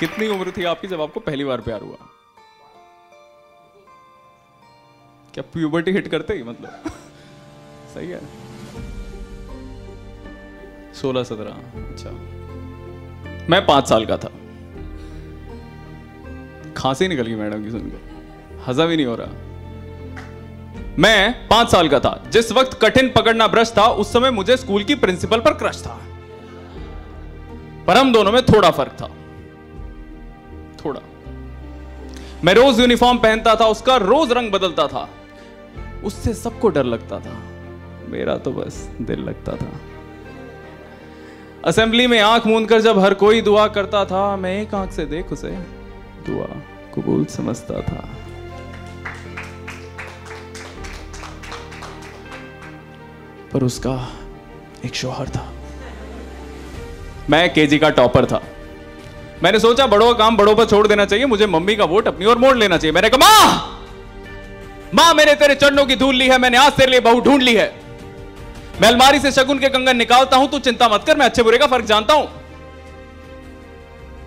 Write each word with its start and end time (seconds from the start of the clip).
कितनी 0.00 0.28
उम्र 0.28 0.52
थी 0.56 0.64
आपकी 0.64 0.88
जब 0.88 1.00
आपको 1.00 1.20
पहली 1.20 1.44
बार 1.44 1.60
प्यार 1.60 1.80
हुआ? 1.80 1.96
क्या 5.34 5.44
प्यूबर्टी 5.52 5.90
हिट 5.90 6.08
करते 6.08 6.34
ही 6.34 6.42
मतलब? 6.42 6.82
सही 7.94 8.08
है। 8.08 8.20
सोलह 10.94 11.24
सत्रह 11.24 11.80
अच्छा। 11.82 12.10
मैं 13.50 13.66
पाँच 13.66 13.88
साल 13.88 14.06
का 14.06 14.16
था। 14.16 14.28
खांसी 16.72 17.08
निकल 17.08 17.22
गई 17.22 17.34
मैडम 17.34 17.64
की 17.64 17.70
सुनकर। 17.70 18.26
हजम 18.66 18.88
ही 18.88 18.96
नहीं 18.96 19.06
हो 19.06 19.16
रहा। 19.20 19.28
मैं 20.98 21.48
पाँच 21.48 21.70
साल 21.70 21.88
का 21.88 22.00
था। 22.00 22.24
जिस 22.28 22.52
वक्त 22.52 22.78
कठिन 22.82 23.12
पकड़ना 23.12 23.46
ब्रश 23.46 23.74
था, 23.76 23.86
उस 23.86 24.12
समय 24.12 24.30
मुझे 24.30 24.56
स्कूल 24.56 24.84
की 24.84 24.94
प्रिंसिपल 24.94 25.40
पर 25.40 25.54
क्रश 25.54 25.82
था। 25.82 26.00
पर 27.86 27.96
हम 27.96 28.12
दोनों 28.12 28.32
में 28.32 28.42
थोड़ा 28.42 28.70
फ़र्क 28.70 28.92
था। 28.92 29.17
थोड़ा। 30.84 31.00
मैं 32.44 32.54
रोज 32.54 32.80
यूनिफॉर्म 32.80 33.18
पहनता 33.18 33.54
था, 33.54 33.66
उसका 33.66 33.96
रोज 33.96 34.32
रंग 34.32 34.52
बदलता 34.52 34.86
था। 34.86 35.10
उससे 36.04 36.34
सबको 36.34 36.68
डर 36.68 36.84
लगता 36.84 37.20
था। 37.20 37.42
मेरा 38.08 38.36
तो 38.36 38.52
बस 38.52 38.90
दिल 39.00 39.20
लगता 39.20 39.56
था। 39.56 39.72
असेंबली 41.64 42.06
में 42.06 42.20
आँख 42.20 42.46
मूंद 42.46 42.68
कर 42.68 42.80
जब 42.80 42.98
हर 42.98 43.14
कोई 43.14 43.40
दुआ 43.40 43.68
करता 43.68 44.04
था, 44.04 44.36
मैं 44.36 44.62
एक 44.62 44.74
आँख 44.74 44.92
से 44.92 45.04
देख 45.04 45.32
उसे 45.32 45.50
दुआ 46.26 46.46
कबूल 46.94 47.24
समझता 47.24 47.82
था। 47.82 48.08
पर 53.52 53.62
उसका 53.62 54.12
एक 54.84 54.94
शोहर 54.94 55.28
था। 55.28 55.52
मैं 57.30 57.54
केजी 57.54 57.78
का 57.78 57.90
टॉपर 57.90 58.26
था। 58.26 58.42
मैंने 59.42 59.58
सोचा 59.60 59.86
बड़ों 59.86 60.06
का 60.06 60.18
काम 60.18 60.36
बड़ों 60.36 60.54
पर 60.56 60.64
छोड़ 60.64 60.86
देना 60.86 61.04
चाहिए, 61.04 61.26
मुझे 61.26 61.46
मम्मी 61.46 61.76
का 61.76 61.84
वोट 61.84 62.08
अपनी 62.08 62.26
ओर 62.26 62.38
मोड़ 62.38 62.56
लेना 62.56 62.76
चाहिए। 62.76 62.92
मैंने 62.92 63.08
कहा, 63.08 63.18
माँ 63.18 63.74
माँ, 64.94 65.12
मैंने 65.14 65.34
तेरे 65.34 65.54
चरणों 65.54 65.84
की 65.86 65.96
धूल 65.96 66.14
ली 66.14 66.28
है, 66.28 66.38
मैंने 66.38 66.56
आज 66.56 66.72
तेरे 66.72 66.90
लिए 66.90 67.00
बहू 67.00 67.20
ढूंढ 67.20 67.42
ली 67.42 67.54
है। 67.54 67.72
मैं 68.80 68.88
अलमारी 68.88 69.18
से 69.18 69.32
शगुन 69.32 69.58
के 69.58 69.68
कंगन 69.68 69.96
निकालता 69.96 70.36
हूँ, 70.36 70.48
तू 70.50 70.58
चिंता 70.60 70.88
मत 70.88 71.04
कर, 71.06 71.16
मैं 71.16 71.26
अच्छे 71.26 71.42
बुरे 71.42 71.58
का 71.58 71.66
फ़र्क 71.66 71.84
जानता 71.84 72.14
हूँ। 72.14 72.28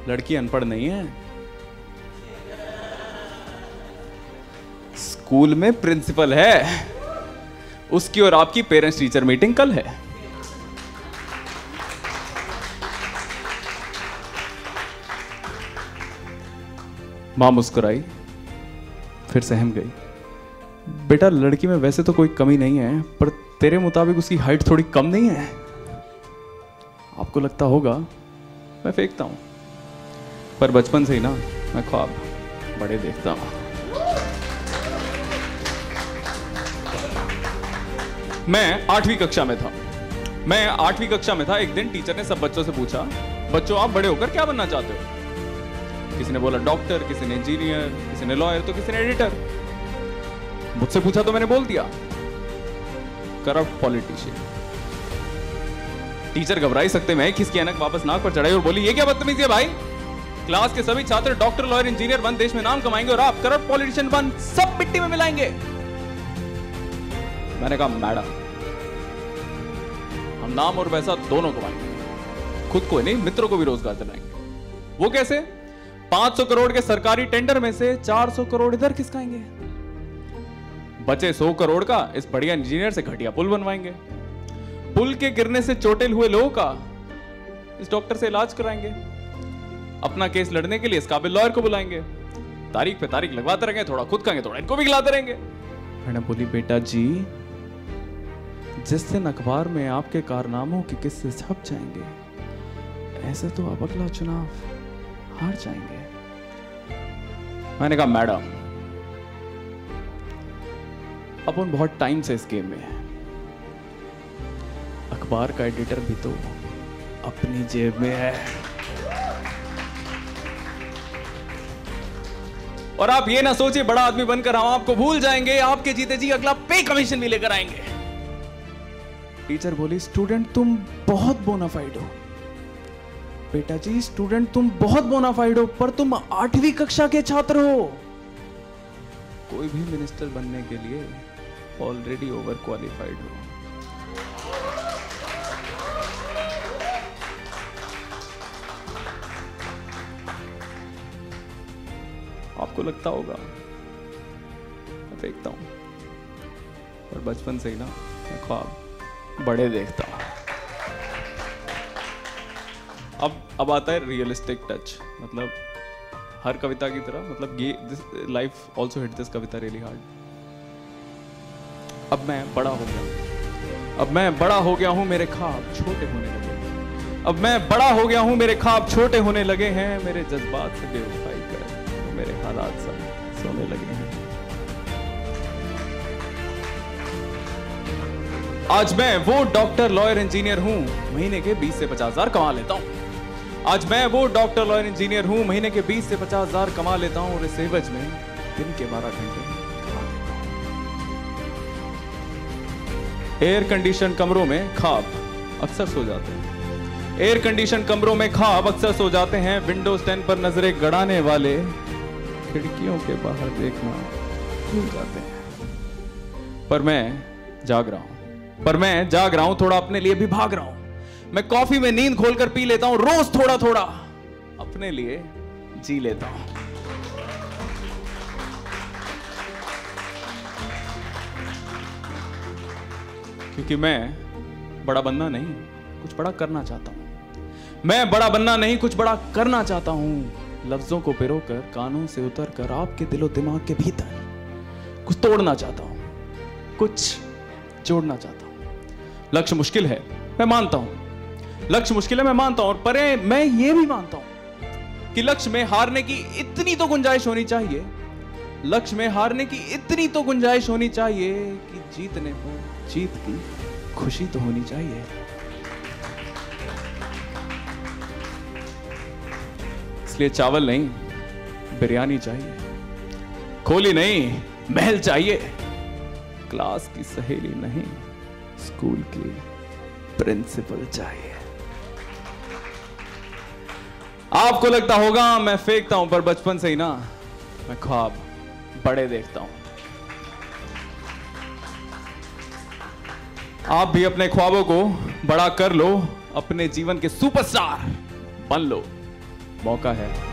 लड़की 0.09 0.35
अनपढ़ 0.35 0.63
नहीं 0.63 0.89
है। 0.89 1.05
स्कूल 4.99 5.55
में 5.55 5.71
प्रिंसिपल 5.81 6.33
है, 6.33 6.87
उसकी 7.91 8.21
और 8.21 8.33
आपकी 8.33 8.61
पेरेंट्स 8.63 8.99
टीचर 8.99 9.23
मीटिंग 9.23 9.55
कल 9.55 9.71
है। 9.71 9.83
माँ 17.39 17.51
मुस्कुराई, 17.51 18.03
फिर 19.29 19.41
सहम 19.41 19.71
गई। 19.71 19.91
बेटा, 21.07 21.29
लड़की 21.29 21.67
में 21.67 21.75
वैसे 21.75 22.03
तो 22.03 22.13
कोई 22.13 22.27
कमी 22.37 22.57
नहीं 22.57 22.77
है, 22.77 23.01
पर 23.19 23.29
तेरे 23.61 23.77
मुताबिक 23.77 24.17
उसकी 24.17 24.35
हाइट 24.37 24.67
थोड़ी 24.69 24.83
कम 24.85 25.05
नहीं 25.05 25.29
है। 25.29 25.45
आपको 27.19 27.39
लगता 27.39 27.65
होगा, 27.65 27.93
मैं 28.85 28.91
फेंकता 28.91 29.23
हूँ, 29.23 29.37
पर 30.59 30.71
बचपन 30.71 31.05
से 31.05 31.13
ही 31.13 31.19
ना, 31.19 31.31
मैं 31.75 31.87
ख्वाब 31.89 32.09
बड़े 32.79 32.97
देखता 32.97 33.31
हूँ। 33.31 33.59
मैं 38.49 38.87
आठवीं 38.87 39.17
कक्षा 39.17 39.45
में 39.45 39.57
था। 39.57 39.71
मैं 40.47 40.65
आठवीं 40.67 41.07
कक्षा 41.07 41.35
में 41.35 41.47
था, 41.49 41.57
एक 41.57 41.73
दिन 41.73 41.89
टीचर 41.89 42.15
ने 42.17 42.23
सब 42.23 42.39
बच्चों 42.39 42.63
से 42.63 42.71
पूछा, 42.71 43.01
बच्चों, 43.53 43.79
आप 43.79 43.89
बड़े 43.89 44.07
होकर 44.07 44.29
क्या 44.29 44.45
बनना 44.45 44.65
चाहते 44.65 44.93
हो? 44.93 45.19
किसी 46.21 46.33
ने 46.33 46.39
बोला 46.39 46.57
डॉक्टर, 46.57 47.03
किसी 47.03 47.25
ने 47.25 47.35
इंजीनियर, 47.35 47.87
किसी 48.09 48.25
ने 48.25 48.35
लॉयर 48.35 48.61
तो 48.61 48.73
किसी 48.73 48.91
ने 48.91 48.97
एडिटर। 48.97 49.31
मुझसे 50.77 50.99
पूछा 50.99 51.21
तो 51.21 51.31
मैंने 51.31 51.45
बोल 51.45 51.65
दिया। 51.65 51.83
Corrupt 53.45 53.79
politician. 53.81 54.35
टीचर 56.33 56.59
घबरा 56.59 56.81
ही 56.81 56.89
सकते 56.89 57.15
मैं 57.15 57.31
किसकी 57.33 57.59
अनक 57.59 57.77
वापस 57.77 58.05
नाक 58.05 58.23
पर 58.23 58.33
चढ़ाई 58.33 58.51
और 58.51 58.59
बोली, 58.59 58.81
ये 58.81 58.93
क्या 58.93 59.05
बदतमीजी 59.05 59.41
है 59.41 59.47
भाई? 59.47 59.65
क्लास 60.45 60.73
के 60.73 60.83
सभी 60.83 61.03
छात्र 61.03 61.33
डॉक्टर, 61.35 61.65
लॉयर, 61.65 61.87
इंजीनियर 61.87 62.21
बन, 62.21 62.37
देश 62.37 62.55
में 62.55 62.61
नाम 62.61 62.81
कमाएँगे 62.81 63.11
और 63.11 63.19
आप 63.19 63.41
करप्ट 63.43 63.67
पॉलिटिशियन 63.67 64.09
बन, 64.09 64.29
सब 64.47 64.75
मिट्टी 64.79 64.99
में 64.99 65.07
मिलाएँगे। 65.07 65.49
मैंने 67.61 67.77
कहा, 67.77 67.87
मैडम, 67.87 68.29
हम 70.43 70.53
नाम 70.55 70.77
और 70.79 70.89
पैसा 70.89 71.15
दोनों 71.29 71.51
कमाएँगे। 71.51 72.69
खुद 72.69 72.87
को 72.89 73.01
नहीं, 73.01 73.15
मित्रों 73.15 73.47
को 73.47 73.57
भी 73.57 73.65
रोज़गार 73.65 73.95
दिलाएँगे। 73.95 74.29
वो 74.97 75.09
कैसे? 75.09 75.60
500 76.11 76.45
करोड़ 76.45 76.71
के 76.73 76.81
सरकारी 76.81 77.25
टेंडर 77.25 77.59
में 77.59 77.71
से 77.71 77.95
400 77.97 78.45
करोड़ 78.51 78.73
इधर 78.75 78.93
खिसकाएँगे 78.93 79.37
बचे 81.05 81.31
100 81.33 81.53
करोड़ 81.53 81.83
का 81.83 81.99
इस 82.15 82.27
बढ़िया 82.33 82.53
इंजीनियर 82.53 82.91
से 82.91 83.01
घटिया 83.01 83.31
पुल 83.31 83.47
बनवाएँगे। 83.47 83.91
पुल 84.95 85.13
के 85.13 85.29
गिरने 85.31 85.61
से 85.61 85.75
चोटिल 85.75 86.13
हुए 86.13 86.27
लोगों 86.27 86.49
का 86.49 86.65
इस 87.81 87.91
डॉक्टर 87.91 88.17
से 88.17 88.27
इलाज 88.27 88.53
कराएँगे। 88.53 88.89
अपना 90.03 90.27
केस 90.27 90.51
लड़ने 90.51 90.79
के 90.79 90.87
लिए 90.87 90.99
इस 90.99 91.07
काबिल 91.07 91.31
लॉयर 91.31 91.49
को 91.49 91.61
बुलाएँगे। 91.61 92.01
तारीख 92.73 92.99
पे 92.99 93.07
तारीख 93.07 93.31
लगवाते 93.31 93.65
रहेंगे, 93.65 93.83
थोड़ा 93.83 94.03
खुद 94.03 94.21
खाएँगे, 94.21 94.41
थोड़ा 94.41 94.59
इनको 94.59 94.75
भी 94.75 94.85
खिलाते 94.85 95.11
रहेंगे। 95.11 95.33
मैडम 96.07 96.21
बोली 96.21 96.45
बेटा 96.47 96.79
जी, 96.79 97.05
जिस 98.87 99.09
दिन 99.11 99.25
अखबार 99.25 99.67
में 99.67 99.87
आपके 99.89 100.21
कारनामों 100.21 100.81
के 100.81 100.95
किस्से 100.95 101.31
छप 101.31 101.63
जाएँगे, 101.65 102.05
ऐसे 103.29 103.49
तो 103.49 103.67
आप 103.71 103.83
अगला 103.83 104.07
चुनाव 104.09 104.47
हार 105.41 105.55
जाएँगे। 105.55 106.00
मैंने 107.79 107.95
कहा, 107.95 108.05
मैडम 108.05 108.49
अपन 111.47 111.71
बहुत 111.71 111.97
टाइम 111.99 112.21
से 112.21 112.33
इस 112.33 112.47
गेम 112.51 112.65
में 112.65 112.77
है। 112.77 112.99
अखबार 115.11 115.51
का 115.51 115.65
एडिटर 115.65 115.99
भी 115.99 116.15
तो 116.15 116.31
अपनी 117.25 117.63
जेब 117.63 117.97
में 117.97 118.13
है। 118.15 118.33
और 122.99 123.09
आप 123.09 123.29
ये 123.29 123.41
ना 123.41 123.53
सोचिए, 123.53 123.83
बड़ा 123.83 124.01
आदमी 124.01 124.23
बनकर 124.23 124.55
हम 124.55 124.67
आपको 124.67 124.95
भूल 124.95 125.19
जाएँगे, 125.19 125.57
आपके 125.59 125.93
जीते 125.93 126.17
जी 126.17 126.29
अगला 126.29 126.53
पे 126.69 126.81
कमीशन 126.83 127.19
भी 127.19 127.27
लेकर 127.27 127.51
आएँगे। 127.51 127.83
टीचर 129.47 129.73
बोली 129.73 129.99
स्टूडेंट 129.99 130.51
तुम 130.53 130.75
बहुत 131.07 131.39
बोनाफाइड 131.39 131.97
हो। 131.97 132.07
बेटा 133.53 133.75
जी 133.77 134.01
स्टूडेंट 134.01 134.51
तुम 134.53 134.69
बहुत 134.79 135.03
बोनाफाइड 135.03 135.57
हो, 135.57 135.65
पर 135.79 135.89
तुम 135.91 136.13
आठवीं 136.13 136.71
कक्षा 136.73 137.07
के 137.07 137.21
छात्र 137.21 137.57
हो। 137.59 137.83
कोई 139.49 139.67
भी 139.67 139.83
मिनिस्टर 139.91 140.25
बनने 140.35 140.61
के 140.63 140.77
लिए 140.77 140.99
ऑलरेडी 141.81 142.29
ओवर 142.31 142.53
क्वालिफाइड 142.65 143.15
हो। 143.15 143.29
आपको 152.61 152.83
लगता 152.83 153.09
होगा, 153.09 153.35
मैं 155.01 155.19
देखता 155.21 155.49
हूँ, 155.49 155.59
पर 157.11 157.19
बचपन 157.25 157.57
से 157.57 157.69
ही 157.69 157.75
ना, 157.75 157.85
मैं 157.85 158.39
ख्वाब 158.45 158.67
बड़े 159.45 159.69
देखता 159.69 160.03
हूँ। 160.03 160.10
अब 163.23 163.31
अब 163.59 163.71
आता 163.71 163.91
है 163.91 163.99
रियलिस्टिक 164.07 164.59
टच 164.69 164.97
मतलब 165.21 165.49
हर 166.43 166.57
कविता 166.57 166.87
की 166.89 166.99
तरह 167.07 167.19
मतलब 167.31 167.57
ये 167.61 167.71
this 167.89 167.99
life 168.29 168.79
also 168.79 169.01
hit 169.01 169.11
this 169.17 169.29
kavita 169.29 169.57
really 169.57 169.79
hard 169.79 169.99
अब 172.13 172.19
मैं 172.27 172.39
बड़ा 172.55 172.69
हो 172.69 172.85
गया 172.85 173.01
अब 174.01 174.11
मैं 174.11 174.27
बड़ा 174.39 174.55
हो 174.55 174.75
गया 174.75 174.89
हूँ, 174.89 175.05
मेरे 175.05 175.25
ख्वाब 175.25 175.73
छोटे 175.75 176.05
होने 176.11 176.27
लगे 176.27 176.49
अब 177.29 177.39
मैं 177.39 177.69
बड़ा 177.69 177.89
हो 177.91 178.07
गया 178.07 178.19
हूँ, 178.19 178.35
मेरे 178.35 178.55
ख्वाब 178.55 178.87
छोटे 178.89 179.17
होने 179.25 179.43
लगे 179.43 179.67
हैं। 179.69 180.03
मेरे 180.05 180.23
जज्बात 180.23 180.75
से 180.77 180.87
बेवफाई 180.93 181.41
कर, 181.49 182.13
मेरे 182.15 182.33
हालात 182.43 182.79
सब 182.85 182.95
सोने 183.41 183.67
लगे 183.67 183.97
हैं। 183.99 184.09
आज 188.71 188.93
मैं 188.97 189.17
वो 189.25 189.43
डॉक्टर 189.53 189.91
लॉयर 189.91 190.19
इंजीनियर 190.19 190.59
हूँ। 190.59 190.79
महीने 191.13 191.41
के 191.41 191.53
20 191.61 191.79
से 191.79 191.87
पचास 191.87 192.13
हज़ार 192.13 192.29
कमा 192.29 192.51
लेता 192.51 192.73
हूँ। 192.73 192.99
आज 193.67 193.85
मैं 193.85 194.05
वो 194.07 194.25
डॉक्टर 194.25 194.65
लॉयर 194.65 194.85
इंजीनियर 194.85 195.25
हूँ, 195.25 195.43
महीने 195.45 195.69
के 195.71 195.81
20 195.81 196.07
से 196.09 196.15
पचास 196.17 196.47
हज़ार 196.47 196.69
कमा 196.69 196.95
लेता 196.95 197.19
हूँ 197.19 197.35
और 197.35 197.43
इस 197.45 197.59
एवज 197.59 197.89
में 197.89 198.01
दिन 198.57 198.71
के 198.79 198.85
12 198.85 199.11
घंटे 199.11 199.41
एयर 203.45 203.63
कंडीशन 203.69 204.13
कमरों 204.13 204.45
में 204.45 204.75
खाब 204.75 205.03
अक्सर 205.63 205.85
सो 205.85 206.03
जाते 206.05 206.31
हैं। 206.31 207.19
एयर 207.19 207.39
कंडीशन 207.39 207.83
कमरों 207.83 208.15
में 208.15 208.31
खाब 208.33 208.67
अक्सर 208.67 208.91
सो 208.93 209.09
जाते 209.09 209.37
हैं। 209.37 209.59
विंडोज़ 209.67 210.01
10 210.05 210.25
पर 210.27 210.39
नज़रें 210.39 210.73
गड़ाने 210.81 211.19
वाले 211.21 211.55
खिड़कियों 212.51 212.97
के 212.97 213.15
बाहर 213.23 213.49
देखना 213.59 213.91
भूल 214.71 214.85
जाते 214.89 215.19
हैं। 215.19 216.67
पर 216.69 216.81
मैं 216.81 217.01
जाग 217.65 217.89
रहा 217.89 217.99
हूँ। 217.99 218.63
पर 218.65 218.77
मैं 218.77 219.09
जाग 219.09 219.35
रहा 219.35 219.45
हूँ, 219.45 219.57
थोड़ा 219.61 219.77
अपने 219.77 219.99
लिए 219.99 220.15
भी 220.15 220.27
भाग 220.29 220.53
रहा 220.53 220.65
हूँ। 220.65 220.80
मैं 221.33 221.47
कॉफ़ी 221.47 221.77
में 221.79 221.91
नींद 221.91 222.15
खोलकर 222.15 222.49
पी 222.49 222.63
लेता 222.65 222.87
हूँ, 222.87 222.97
रोज 222.97 223.27
थोड़ा 223.35 223.57
थोड़ा 223.57 223.81
अपने 224.59 224.89
लिए 224.91 225.23
जी 225.85 225.99
लेता 225.99 226.27
हूँ। 226.27 226.45
क्योंकि 233.55 233.75
मैं 233.75 234.85
बड़ा 234.85 235.01
बनना 235.01 235.29
नहीं, 235.29 235.45
कुछ 236.01 236.15
बड़ा 236.17 236.31
करना 236.31 236.63
चाहता 236.63 236.91
हूँ। 236.91 237.81
मैं 237.85 238.09
बड़ा 238.11 238.29
बनना 238.29 238.55
नहीं, 238.57 238.77
कुछ 238.77 238.95
बड़ा 238.97 239.15
करना 239.35 239.63
चाहता 239.63 239.91
हूँ। 239.91 240.69
लफ्जों 240.69 240.99
को 241.01 241.13
पिरोकर, 241.13 241.59
कानों 241.75 242.05
से 242.07 242.25
उतर 242.25 242.49
कर 242.57 242.71
आपके 242.71 243.05
दिलो 243.05 243.27
दिमाग 243.29 243.65
के 243.67 243.73
भीतर 243.73 245.03
कुछ 245.07 245.17
तोड़ना 245.17 245.53
चाहता 245.55 245.83
हूँ, 245.83 245.97
कुछ 246.79 247.17
जोड़ना 247.85 248.15
चाहता 248.15 248.45
हूँ। 248.45 248.53
लक्ष्य 249.33 249.55
मुश्किल 249.55 249.85
है, 249.85 250.03
मैं 250.39 250.45
मानता 250.45 250.77
हूँ। 250.77 251.00
लक्ष्य 251.69 251.95
मुश्किल 251.95 252.19
है 252.19 252.25
मैं 252.25 252.33
मानता 252.33 252.63
हूँ 252.63 252.81
परे 252.83 253.15
मैं 253.15 253.43
ये 253.43 253.73
भी 253.73 253.85
मानता 253.85 254.17
हूँ 254.17 255.13
कि 255.13 255.21
लक्ष्य 255.21 255.49
में 255.49 255.63
हारने 255.63 256.01
की 256.01 256.15
इतनी 256.39 256.75
तो 256.75 256.87
गुंजाइश 256.87 257.27
होनी 257.27 257.43
चाहिए। 257.43 257.83
लक्ष्य 258.65 258.95
में 258.95 259.07
हारने 259.07 259.45
की 259.45 259.57
इतनी 259.73 260.07
तो 260.07 260.21
गुंजाइश 260.23 260.69
होनी 260.69 260.89
चाहिए 260.89 261.33
कि 261.71 261.79
जीतने 261.95 262.33
पर 262.33 262.89
जीत 262.89 263.13
की 263.25 263.39
खुशी 263.95 264.25
तो 264.25 264.39
होनी 264.39 264.63
चाहिए। 264.63 265.03
इसलिए 270.03 270.29
चावल 270.29 270.65
नहीं, 270.65 270.87
बिरयानी 271.79 272.17
चाहिए। 272.17 272.55
खोली 273.65 273.93
नहीं, 273.93 274.41
महल 274.71 274.99
चाहिए। 274.99 275.37
क्लास 276.49 276.89
की 276.95 277.03
सहेली 277.03 277.53
नहीं, 277.57 277.83
स्कूल 278.65 279.03
की 279.15 279.29
प्रिंसिपल 280.17 280.85
चाहिए। 280.85 281.30
आपको 284.41 284.67
लगता 284.67 284.95
होगा, 284.95 285.39
मैं 285.39 285.55
फेंकता 285.57 285.95
हूँ, 285.95 286.09
पर 286.09 286.21
बचपन 286.21 286.57
से 286.57 286.69
ही 286.69 286.75
ना, 286.75 286.89
मैं 287.69 287.79
ख्वाब 287.79 288.13
बड़े 288.85 289.07
देखता 289.07 289.39
हूँ। 289.39 289.49
आप 293.69 293.87
भी 293.87 294.03
अपने 294.03 294.27
ख्वाबों 294.27 294.63
को 294.63 294.83
बड़ा 295.25 295.47
कर 295.49 295.71
लो, 295.71 296.07
अपने 296.35 296.67
जीवन 296.67 296.99
के 296.99 297.09
सुपरस्टार 297.09 297.85
बन 298.49 298.59
लो। 298.59 298.83
मौका 299.63 299.91
है। 299.91 300.30